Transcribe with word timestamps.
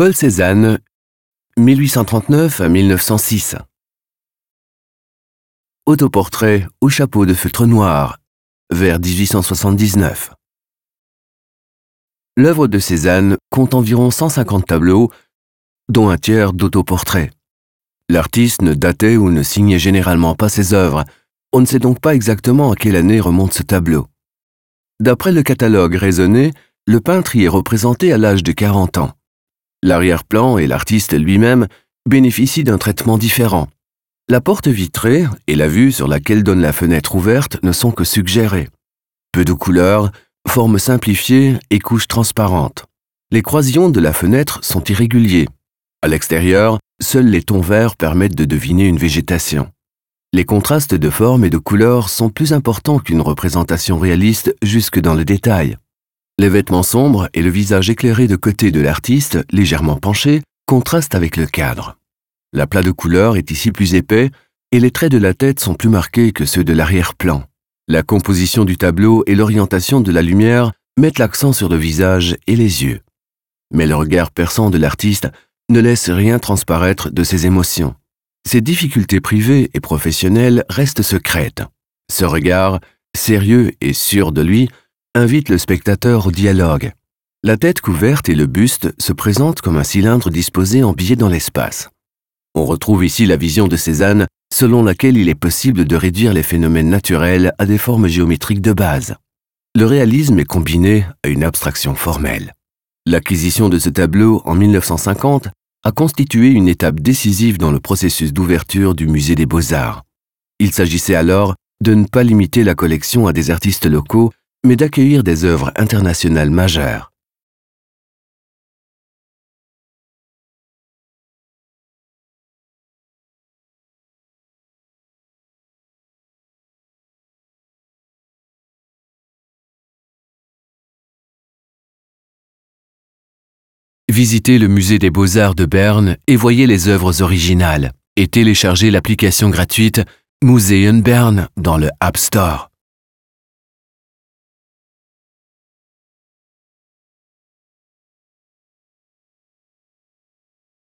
Paul 0.00 0.16
Cézanne, 0.16 0.78
1839 1.58 2.62
à 2.62 2.70
1906. 2.70 3.56
Autoportrait 5.84 6.66
au 6.80 6.88
chapeau 6.88 7.26
de 7.26 7.34
feutre 7.34 7.66
noir, 7.66 8.16
vers 8.72 8.98
1879. 8.98 10.32
L'œuvre 12.38 12.66
de 12.66 12.78
Cézanne 12.78 13.36
compte 13.50 13.74
environ 13.74 14.10
150 14.10 14.64
tableaux, 14.64 15.10
dont 15.90 16.08
un 16.08 16.16
tiers 16.16 16.54
d'autoportraits. 16.54 17.30
L'artiste 18.08 18.62
ne 18.62 18.72
datait 18.72 19.18
ou 19.18 19.28
ne 19.28 19.42
signait 19.42 19.78
généralement 19.78 20.34
pas 20.34 20.48
ses 20.48 20.72
œuvres. 20.72 21.04
On 21.52 21.60
ne 21.60 21.66
sait 21.66 21.78
donc 21.78 22.00
pas 22.00 22.14
exactement 22.14 22.72
à 22.72 22.74
quelle 22.74 22.96
année 22.96 23.20
remonte 23.20 23.52
ce 23.52 23.62
tableau. 23.62 24.06
D'après 24.98 25.32
le 25.32 25.42
catalogue 25.42 25.96
raisonné, 25.96 26.52
le 26.86 27.02
peintre 27.02 27.36
y 27.36 27.44
est 27.44 27.48
représenté 27.48 28.14
à 28.14 28.16
l'âge 28.16 28.42
de 28.42 28.52
40 28.52 28.96
ans. 28.96 29.12
L'arrière-plan 29.82 30.58
et 30.58 30.66
l'artiste 30.66 31.14
lui-même 31.18 31.66
bénéficient 32.08 32.64
d'un 32.64 32.78
traitement 32.78 33.18
différent. 33.18 33.68
La 34.28 34.40
porte 34.40 34.68
vitrée 34.68 35.24
et 35.46 35.56
la 35.56 35.68
vue 35.68 35.90
sur 35.90 36.06
laquelle 36.06 36.42
donne 36.42 36.60
la 36.60 36.72
fenêtre 36.72 37.14
ouverte 37.14 37.62
ne 37.62 37.72
sont 37.72 37.90
que 37.90 38.04
suggérées. 38.04 38.68
Peu 39.32 39.44
de 39.44 39.52
couleurs, 39.52 40.12
formes 40.46 40.78
simplifiées 40.78 41.56
et 41.70 41.78
couches 41.78 42.08
transparentes. 42.08 42.84
Les 43.32 43.42
croisillons 43.42 43.88
de 43.88 44.00
la 44.00 44.12
fenêtre 44.12 44.60
sont 44.62 44.84
irréguliers. 44.84 45.48
À 46.02 46.08
l'extérieur, 46.08 46.78
seuls 47.00 47.28
les 47.28 47.42
tons 47.42 47.60
verts 47.60 47.96
permettent 47.96 48.36
de 48.36 48.44
deviner 48.44 48.86
une 48.86 48.98
végétation. 48.98 49.70
Les 50.32 50.44
contrastes 50.44 50.94
de 50.94 51.10
formes 51.10 51.44
et 51.44 51.50
de 51.50 51.58
couleurs 51.58 52.08
sont 52.08 52.30
plus 52.30 52.52
importants 52.52 52.98
qu'une 52.98 53.20
représentation 53.20 53.98
réaliste 53.98 54.54
jusque 54.62 55.00
dans 55.00 55.14
le 55.14 55.24
détail. 55.24 55.76
Les 56.40 56.48
vêtements 56.48 56.82
sombres 56.82 57.28
et 57.34 57.42
le 57.42 57.50
visage 57.50 57.90
éclairé 57.90 58.26
de 58.26 58.34
côté 58.34 58.70
de 58.70 58.80
l'artiste, 58.80 59.40
légèrement 59.50 59.96
penché, 59.96 60.40
contrastent 60.64 61.14
avec 61.14 61.36
le 61.36 61.44
cadre. 61.44 61.98
L'aplat 62.54 62.82
de 62.82 62.92
couleur 62.92 63.36
est 63.36 63.50
ici 63.50 63.72
plus 63.72 63.94
épais 63.94 64.30
et 64.72 64.80
les 64.80 64.90
traits 64.90 65.12
de 65.12 65.18
la 65.18 65.34
tête 65.34 65.60
sont 65.60 65.74
plus 65.74 65.90
marqués 65.90 66.32
que 66.32 66.46
ceux 66.46 66.64
de 66.64 66.72
l'arrière-plan. 66.72 67.44
La 67.88 68.02
composition 68.02 68.64
du 68.64 68.78
tableau 68.78 69.22
et 69.26 69.34
l'orientation 69.34 70.00
de 70.00 70.10
la 70.10 70.22
lumière 70.22 70.72
mettent 70.98 71.18
l'accent 71.18 71.52
sur 71.52 71.68
le 71.68 71.76
visage 71.76 72.38
et 72.46 72.56
les 72.56 72.84
yeux. 72.84 73.00
Mais 73.70 73.86
le 73.86 73.96
regard 73.96 74.30
perçant 74.30 74.70
de 74.70 74.78
l'artiste 74.78 75.28
ne 75.68 75.80
laisse 75.80 76.08
rien 76.08 76.38
transparaître 76.38 77.10
de 77.10 77.22
ses 77.22 77.44
émotions. 77.44 77.94
Ses 78.48 78.62
difficultés 78.62 79.20
privées 79.20 79.68
et 79.74 79.80
professionnelles 79.80 80.64
restent 80.70 81.02
secrètes. 81.02 81.64
Ce 82.10 82.24
regard, 82.24 82.80
sérieux 83.14 83.72
et 83.82 83.92
sûr 83.92 84.32
de 84.32 84.40
lui, 84.40 84.70
invite 85.16 85.48
le 85.48 85.58
spectateur 85.58 86.28
au 86.28 86.30
dialogue. 86.30 86.92
La 87.42 87.56
tête 87.56 87.80
couverte 87.80 88.28
et 88.28 88.36
le 88.36 88.46
buste 88.46 88.94
se 88.98 89.12
présentent 89.12 89.60
comme 89.60 89.76
un 89.76 89.84
cylindre 89.84 90.30
disposé 90.30 90.84
en 90.84 90.92
biais 90.92 91.16
dans 91.16 91.28
l'espace. 91.28 91.88
On 92.54 92.64
retrouve 92.64 93.04
ici 93.04 93.26
la 93.26 93.36
vision 93.36 93.66
de 93.66 93.76
Cézanne 93.76 94.26
selon 94.52 94.84
laquelle 94.84 95.16
il 95.16 95.28
est 95.28 95.34
possible 95.34 95.84
de 95.84 95.96
réduire 95.96 96.32
les 96.32 96.44
phénomènes 96.44 96.90
naturels 96.90 97.52
à 97.58 97.66
des 97.66 97.78
formes 97.78 98.06
géométriques 98.06 98.60
de 98.60 98.72
base. 98.72 99.16
Le 99.76 99.84
réalisme 99.84 100.38
est 100.38 100.44
combiné 100.44 101.06
à 101.24 101.28
une 101.28 101.44
abstraction 101.44 101.94
formelle. 101.94 102.54
L'acquisition 103.06 103.68
de 103.68 103.78
ce 103.78 103.88
tableau 103.88 104.42
en 104.44 104.54
1950 104.54 105.48
a 105.82 105.92
constitué 105.92 106.48
une 106.48 106.68
étape 106.68 107.00
décisive 107.00 107.58
dans 107.58 107.72
le 107.72 107.80
processus 107.80 108.32
d'ouverture 108.32 108.94
du 108.94 109.08
musée 109.08 109.34
des 109.34 109.46
beaux-arts. 109.46 110.04
Il 110.60 110.72
s'agissait 110.72 111.14
alors 111.14 111.54
de 111.82 111.94
ne 111.94 112.04
pas 112.04 112.22
limiter 112.22 112.62
la 112.62 112.74
collection 112.74 113.26
à 113.26 113.32
des 113.32 113.50
artistes 113.50 113.86
locaux, 113.86 114.30
mais 114.64 114.76
d'accueillir 114.76 115.22
des 115.22 115.44
œuvres 115.44 115.72
internationales 115.76 116.50
majeures. 116.50 117.10
Visitez 134.10 134.58
le 134.58 134.66
musée 134.66 134.98
des 134.98 135.10
beaux-arts 135.10 135.54
de 135.54 135.66
Berne 135.66 136.16
et 136.26 136.34
voyez 136.34 136.66
les 136.66 136.88
œuvres 136.88 137.22
originales 137.22 137.92
et 138.16 138.26
téléchargez 138.26 138.90
l'application 138.90 139.50
gratuite 139.50 140.02
Museum 140.42 141.00
Bern 141.00 141.46
dans 141.56 141.78
le 141.78 141.90
App 142.00 142.16
Store. 142.16 142.69